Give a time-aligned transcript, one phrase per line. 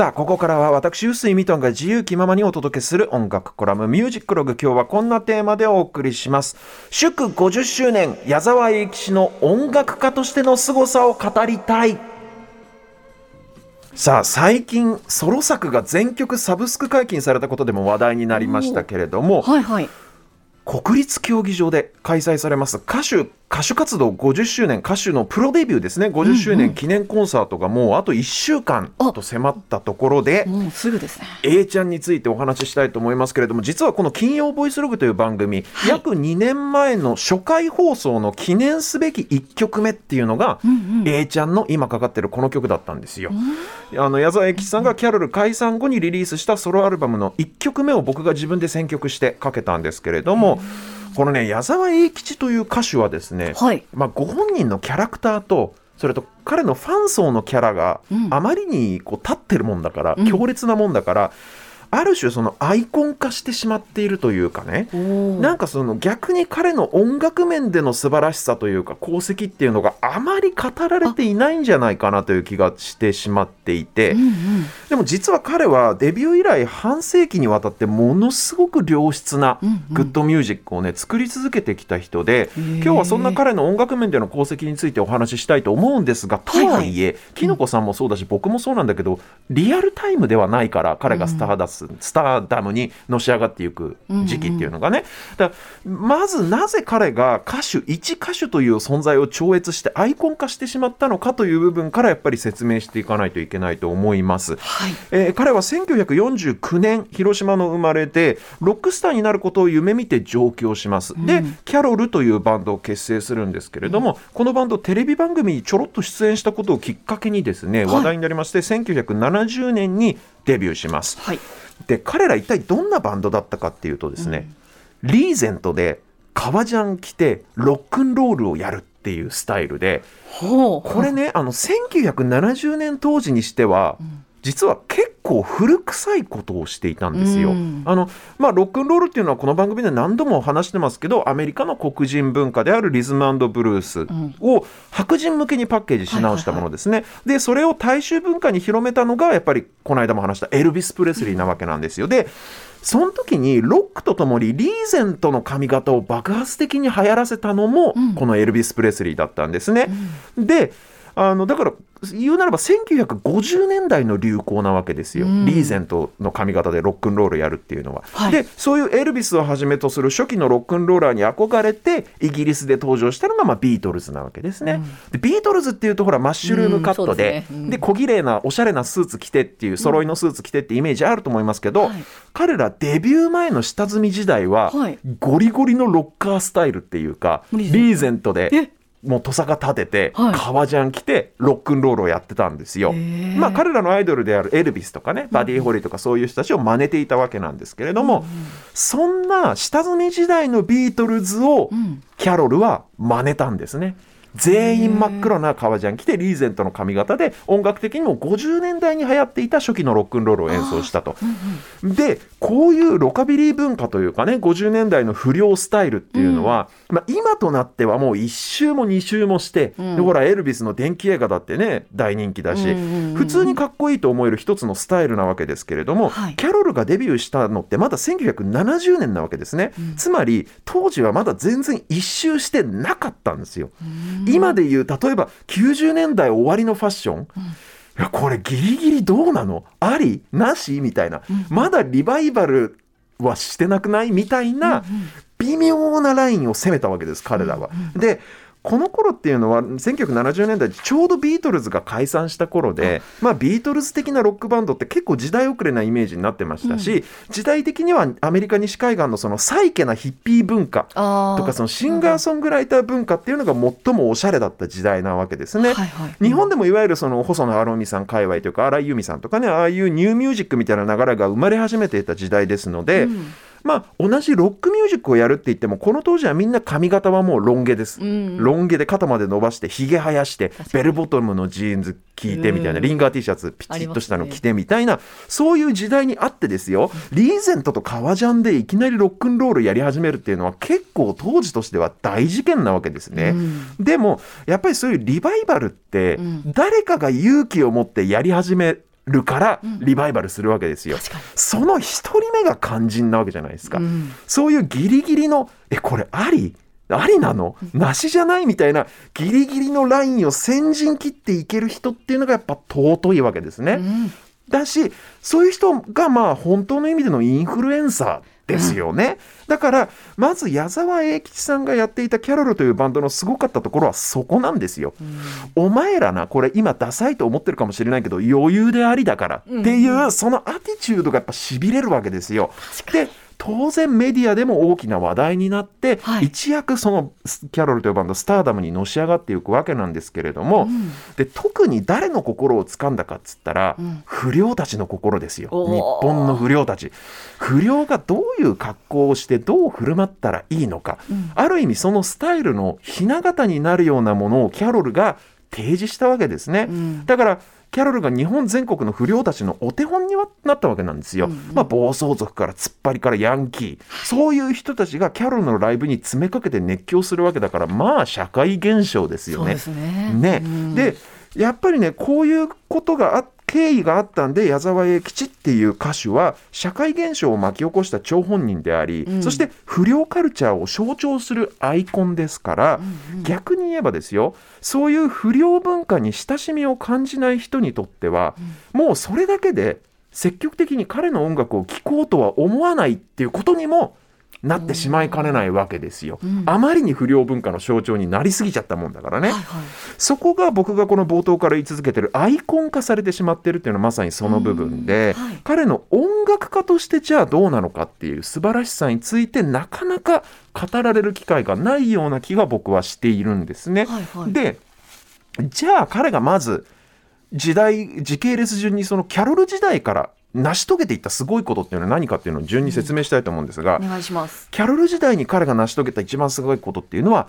[0.00, 4.56] さあ、ここからは私、臼井ミトンが自由気ままにお届けする音楽コラム、ミュージックログ。
[4.58, 6.56] 今日はこんなテーマでお送りします。
[6.88, 11.98] 祝50周年、矢沢永吉の音楽家としての凄さを語りたい。
[13.94, 19.88] さあ最近ソロ作が全曲サブスク解禁されたことでも話題になりましたけれども、はいはい、
[20.64, 23.28] 国立競技場で開催されます歌手
[23.60, 26.06] 歌手活動50周年歌手のプロデビューですね。
[26.06, 31.26] 50周年記念コンサートがもうあと1週間と迫ったところで、もうすぐですね。
[31.42, 43.30] A ちゃんについてお話ししたいと思いますけれども実はこの「金曜ボイスログ」という番組、はい、約2年前の初回放送の記念すべき1曲目っていうのが、うんうん、A ちゃんの今かかってるこの曲だったんですよ。
[43.98, 50.60] あの矢沢永吉さんがキャロル解散後にリリースしたソロアルバムの1曲目を僕が自分で選曲してかけたんですけれども、
[50.94, 61.32] うんこのね矢沢永吉という歌手はですね、はい、まあ、ご本人のキャラクターとそれと彼のファン層のキャラがあまりにこう立ってるもんだから、うん、強烈なもんだから、
[61.92, 64.88] ある種そのアイコン化してしまっているというかね。
[65.40, 74.32] なんかその逆に彼の音楽面での素晴らしさというか功績っていうのがあまり語られていないんじゃないかなという気がしてしまっていて、うんうん、
[74.88, 79.58] でも実は彼はデビュー以来半世紀にわたってものすごく良質な
[79.90, 95.04] グッドミュージックをね作り続けてきた人で、うんうん、今日はそんな彼の音楽面での功績についてお話ししたいと思うんですがとはいえ、きのこさんもそうだし、僕もそうなんだけどリアルタイムではないから彼がスターダススターダムにのし上がっていく時期っていうのがね、
[95.38, 121.38] うんうん、だまずなぜ彼が歌手一歌手という存在を超越してアイコン化してしまったのかという部分からやっぱり説明していかないといけないと思います、はい、えー、彼は1949年広島の生まれでロックスターになることを夢見て上京します、うん、でキャロルというバンドを結成するんですけれども、うん、このバンドテレビ番組にちょろっと出演したことをきっかけにですね話題になりまして、はい、1970年にデビューします、はい
[121.86, 124.48] で彼ら一体どんなバンドだったかっていうとですね、
[125.02, 126.00] うん、リーゼントで
[126.34, 130.02] 革ジャン着てロックンロールをやるっていうスタイルで
[130.40, 137.50] これねあの1970年当時にしては、うん実は結構古臭いことをしていたんですよ。
[137.84, 138.08] あの
[138.38, 144.06] まあ、ロックンロールっていうのはこの番組で何度も話してますけどアメリカの黒人文化であるリズムブルース
[144.40, 147.04] を白人向けにパッケージし直したものですね。
[147.26, 152.08] でそれを大衆文化に広めたのがやっぱりこの間も話したエルビス・プレスリーなわけなんですよ。
[152.08, 152.28] で
[152.82, 159.88] その時にロックとともにリーゼントの髪型を爆発的に流行らせたのもこのエルビス・プレスリーだったんですね。
[160.38, 160.72] で
[161.20, 161.72] あのだから
[162.14, 184.72] 言うならば1950年代の流行なわけですよ、うん、リーゼントの髪型でロックンロールやるっていうのは、はい、でそういうエルビスをはじめとする初期のロックンローラーに憧れてイギリスで登場したのがまあビートルズなわけですね、うん、でビートルズっていうとほらマッシュルームカットでうん、で、ね、小綺麗なおしゃれなスーツ着てっていう揃いのスーツ着てってイメージあると思いますけど、はい、彼らデビュー前の下積み時代は、
[185.18, 188.70] ゴリゴリのロッカースタイルっていうかリーゼントで
[189.02, 192.92] もう土佐が立てて、はい、革ジャン着てロックンロールをやってたんですよ。
[192.92, 198.26] まあ彼らのアイドルであるエルビスとかねバディ・ホリーとかそういう人たちを真似ていたわけなんですけれども、うん、
[198.74, 201.70] そんな下積み時代のビートルズを
[202.18, 203.96] キャロルは真似たんですね。
[204.34, 211.16] 全員真っ黒な革ジャン着てリーゼントの髪型で音楽的にも50年代に流行っていた初期のロックンロールを演奏したと。
[211.82, 222.74] でこういうロカビリー文化というかね50年代の不良スタイルっていうのは、うん、まあ、今となってはもう1周も2周もして、うん、でほらエルビスの電気映画だってね大人気だし、
[223.14, 233.70] 普通にかっこいいと思える一つのスタイルなわけですけれども、はい、キャロルがデビューしたのってまだ1970年なわけですね、うん、つまり当時はまだ全然1周してなかったんですよ。
[234.26, 237.24] 今でいう例えば90年代終わりのファッション、うん。
[237.24, 237.26] い
[237.96, 239.64] やこれギリギリどうなの？
[239.80, 240.22] あり？
[240.32, 240.80] なし？
[240.80, 242.78] みたいな、うん、まだリバイバル
[243.18, 244.10] はしてなくない？
[244.10, 244.84] みたいな
[245.38, 247.70] 微妙なラインを攻めたわけです彼らは。
[247.96, 248.20] で
[248.62, 265.72] この頃っていうのは1970年代ちょうどビートルズが解散した頃で、まあ、ビートルズ的なロックバンドって結構時代遅れなイメージになってましたし、うん、時代的にはアメリカ西海岸のそのサイケなヒッピー文化とかそのシンガーソングライター文化っていうのが最もおしゃれだった時代なわけですね。
[265.72, 273.04] はいはい、日本でもいわゆるその細野晴臣さん界隈というか荒井由実さんとかねああいうニューミュージックみたいな流れが生まれ始めていた時代ですので。
[273.04, 273.32] うん
[273.64, 286.90] まあ、同じロックミュージックをやるって言ってもこの当時はみんな髪型はもうロン毛です、うん、ロン毛で肩まで伸ばしてひげ生やしてベルボトムのジーンズ履いてみたいな、リンガー T シャツピチッとしたの着てみたいな、ね、そういう時代にあってですよ。
[287.12, 300.98] リーゼントと革ジャンでいきなりロックンロールやり始めるっていうのは結構当時としては大事件なわけですね、うん、でもやっぱりそういうリバイバルって誰かが勇気を持ってやり始めるからリバイバルするわけですよ。
[301.34, 303.78] その一人目が肝心なわけじゃないですか。
[303.78, 306.54] うん、そういうギリギリのえこれあり？
[306.88, 307.56] ありなの？
[307.72, 308.46] なしじゃない？
[308.46, 313.74] みたいなギリギリのラインを先陣切っていける人っていうのがやっぱ尊いわけですね。
[313.74, 314.12] うん、
[314.48, 314.92] だし
[315.22, 318.20] そういう人がまあ本当の意味でのインフルエンサー
[318.50, 325.04] ですよね、うん、だからまず矢沢永吉さんがやっていたキャロルというバンドのすごかったところはそこなんですよ、う
[325.60, 332.50] ん、お前らなこれ今ダサいと思ってるかもしれないけど余裕でありだからっていう、うん、そのアティチュードがやっぱしびれるわけですよ。
[332.92, 333.08] で
[333.40, 337.12] 当然メディアでも大きな話題になって、はい、一躍その
[337.50, 345.48] キャロルというバンドスターダムにのし上がっていくわけなんですけれども、うん、で特に誰の心をつかんだかっつったら、うん、不良たちの心ですよ。
[345.50, 346.92] 日本の不良たち。
[347.38, 355.16] 不良がどういう格好をしてどう振る舞ったらいいのか、うん、ある意味そのスタイルのひな形になるようなものをキャロルが
[355.50, 356.68] 提示したわけですね。
[357.06, 357.40] だから
[357.70, 361.26] キャロルが日本全国の不良たちのお手本にはなったわけなんですよ。
[361.26, 364.04] うんうん、まあ、暴走族から突っ張りからヤンキー。
[364.04, 369.54] そういう人たちがキャロルのライブに詰めかけて熱狂するわけだからまあ社会現象ですよね。
[369.54, 370.12] ね。
[370.14, 370.96] ね、うん、で
[371.36, 382.76] やっぱりねこういうことがあ経緯があったんで矢沢永吉っていう歌手は社会現象を巻き起こした張本人であり、うん、そして不良カルチャーを象徴するアイコンですから、
[383.12, 388.36] うんうん、逆に言えばですよそういう不良文化に親しみを感じない人にとっては、
[388.72, 389.80] うん、もうそれだけで
[390.12, 393.96] 積極的に彼の音楽を聴こうとは思わないっていうことにも
[394.42, 399.62] なってしまいかねないわけですよ、うん、あまりに不良文化の象徴になりすぎちゃったもんだからね、はいはい、
[399.98, 410.24] そこが僕がこの冒頭から言い続けてるアイコン化されてしまってるっていうのはまさにその部分で、はい、彼の音楽家としてじゃあどうなのかっていう素晴らしさについてなかなか
[410.54, 413.84] 語られる機会がないような気が僕はしているんですね。
[413.84, 414.58] はいはい、で
[415.38, 416.66] じゃあ彼がまず
[417.32, 424.48] 時代時系列順にそのキャロル時代から成し遂げていったすごいことっていうのは何かっていうのを順に説明したいと思うんですが、うん、お願いします。
[424.50, 427.28] キャロル時代に彼が成し遂げた一番すごいことっていうのは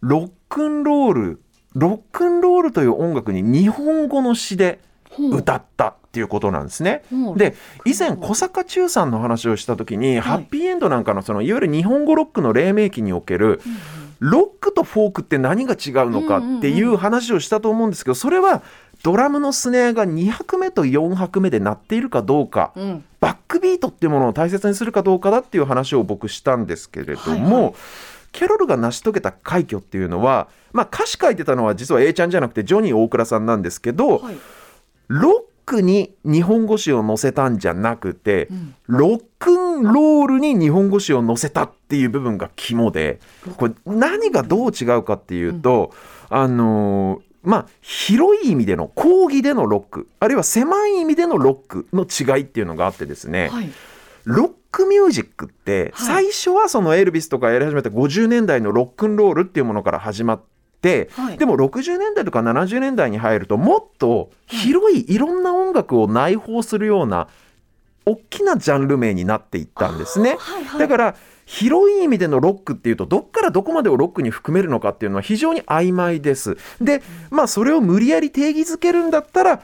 [0.00, 1.40] ロックンロール
[1.74, 4.80] ロックンロールという音楽に日本語の詩で
[5.18, 7.02] 歌ったっていうことなんですね。
[7.36, 7.54] で
[7.84, 13.60] 以前小坂忠さんの話をした時に、はい、ハッピーエンドなんかのそのいわゆる日本語ロックの黎明期における、
[14.18, 18.62] ロックとフォークって何が違うのかっていう話をしたと思うんですけどそれは
[19.02, 27.74] ドラムのスネアが2拍目と4拍目で鳴っているかどうか、うん、バックビートっていうものを大切にするかどうかだっていう話を僕したんですけれども、はいはい、
[28.32, 34.36] キャロルが成し遂げた快挙っていうのは、まあ、歌詞書いてたのは実は A ちゃんじゃなくてジョニー大倉さんなんですけど、はい、
[35.08, 35.32] ロッ
[35.66, 43.20] クに日本語詞を載せたんじゃなくて、うん、ロックンロールに日本語詞を載せたっていう部分が肝で
[43.56, 45.92] これ何がどう違うかっていうと、
[46.30, 53.70] うん、あのーまあ、広い意味での講義でのロックあるいは狭い意味でのロックの違いっていうのがあってですね、はい、
[54.24, 60.42] ロックミュージックって最初はそのエルビスとかやり始めた50年代のロックンロールっていうものから始まっ
[60.82, 67.28] て、はい、でも60年代とか70年代に入るともっと広いいろんな音楽を内包するような
[68.06, 70.36] 大きなジャンル名になっていったんですね。
[70.38, 76.56] はいはい、だから広い意味でのロックっていうとどっからどこまでをロックに含めるのかっていうのは非常に曖昧です。
[76.80, 79.62] でまあそれを無理やり定義づけるんだったら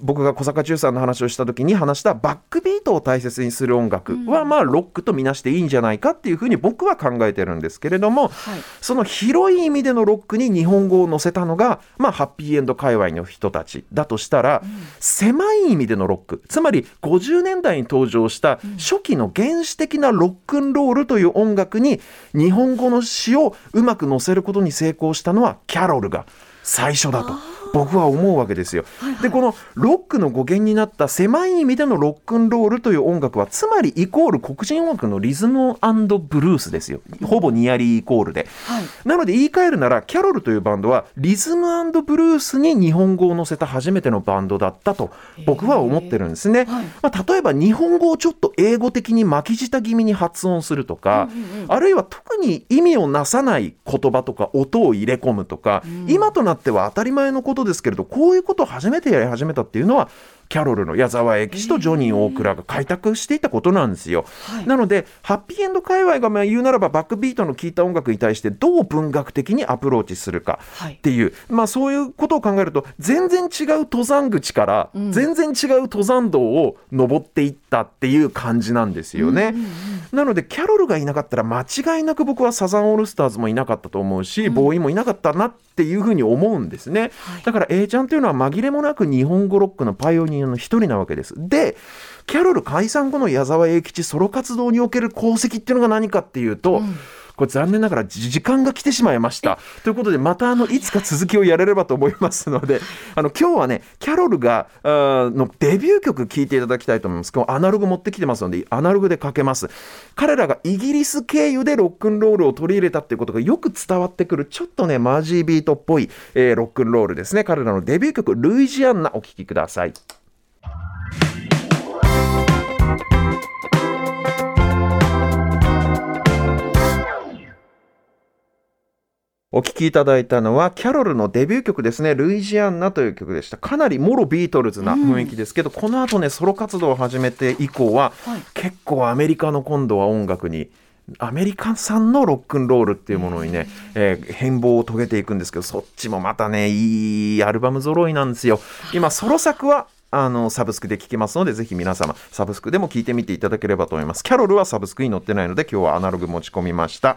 [0.00, 16.42] 僕が小坂忠さんの話をした時に話したバックビートを大切にする音楽はまあロックとみなしていいんじゃないかっていうふうに僕は考えてるんですけれども、はい、その広い意味でのロックに日本語を載せたのが、まあ、ハッピーエンド界隈の人たちだとしたら、うん、狭い意味でのロック。
[16.48, 22.00] つまり50年代に登場した初期の原始的なロックンロールという音楽に
[22.34, 26.26] 日本語の詩をうまく載せることに成功したのはキャロルが
[26.62, 27.47] 最初だと。
[27.72, 28.84] 僕は思うわけですよ。
[29.00, 37.00] はいはい、でこのロックの語源になった狭い意味でのロックンロールという音楽はつまりイコール黒人音楽のリズムブルースですよ。
[37.24, 41.68] ほぼニアリーイコールで、はい、なので言い換えるならキャロルというバンドはリズム
[42.02, 45.10] ブルースに日本語を乗せた初めてのバンドだったと
[45.46, 60.08] 僕は思ってるんですね、はい、まあ、例えば日本語をちょっと英語的に巻き舌気味に発音するとか、うんうんうん、あるいは特に意味をなさない言葉とか音を入れ込むとか、うん、今となっては当たり前のことことですけれどこういうことを初めてやり始めたっていうのは
[60.48, 64.24] キャロルの矢沢永吉とジョニー大倉が開拓していたことなんですよ。
[64.46, 79.54] はい、なのでハッピーエンド界隈がまあ言うならばバックビートの効いた音楽に対してどう文学的にアプローチするかっていう、はい、まあそういうことを考えると全然違う登山口から全然違う登山道を登っていったっていう感じなんですよね。
[80.12, 87.10] なのでキャロルがいなかったら間違いなく僕はサザンオールスターズもいなかったと思うし、ボーイもいなかったなっていうふうに思うんですね、
[87.44, 91.34] だから A ちゃんというのは紛れもなく日本語ロックのパイオニアの一人なわけです。
[91.36, 91.76] で
[92.26, 96.96] キャロル解散後の矢沢永吉ソロ活動における功績っていうのが何かっていうと、うん
[97.38, 99.58] これ残念ながら時間が来てしまいました。
[99.84, 102.80] ということでまたあのいつか続きをやれればと思いますので
[103.14, 107.32] あの今日はねキャロルがのデビュー曲聴いていただきたいと思います。
[107.32, 109.70] 今日アナログ持ってきてますのでアナログでかけます。
[110.16, 119.92] 彼らがイギリス経由でロックンロールを取り入れたっていうことがよく伝わってくるちょっとねマージービートっぽい、えー、ロックンロールですね彼らのデビュー曲「ルイジアンナ」お聴きください。
[129.58, 133.56] お聴きいただいたのはキャロルのデビュー曲ですね「ルイジアンナ」という曲でした。
[133.56, 140.70] かなりもろビートルズな雰囲気ですけど、うん、この後ねソロ活動を始めて以降は、はい、結構アメリカの今度は音楽に
[141.18, 148.60] アメリカ産のロックンロールっていうものにね、えー、変貌を遂げていくんですけどそっちもまたねいいアルバム揃いなんですよ。
[148.94, 154.22] 今ソロ作はあのサブスクで聴けますのでぜひ皆様サブスクでも聴いてみていただければと思います。
[154.22, 157.16] キャロルはサブスクに載ってないので今日はアナログ持ち込みました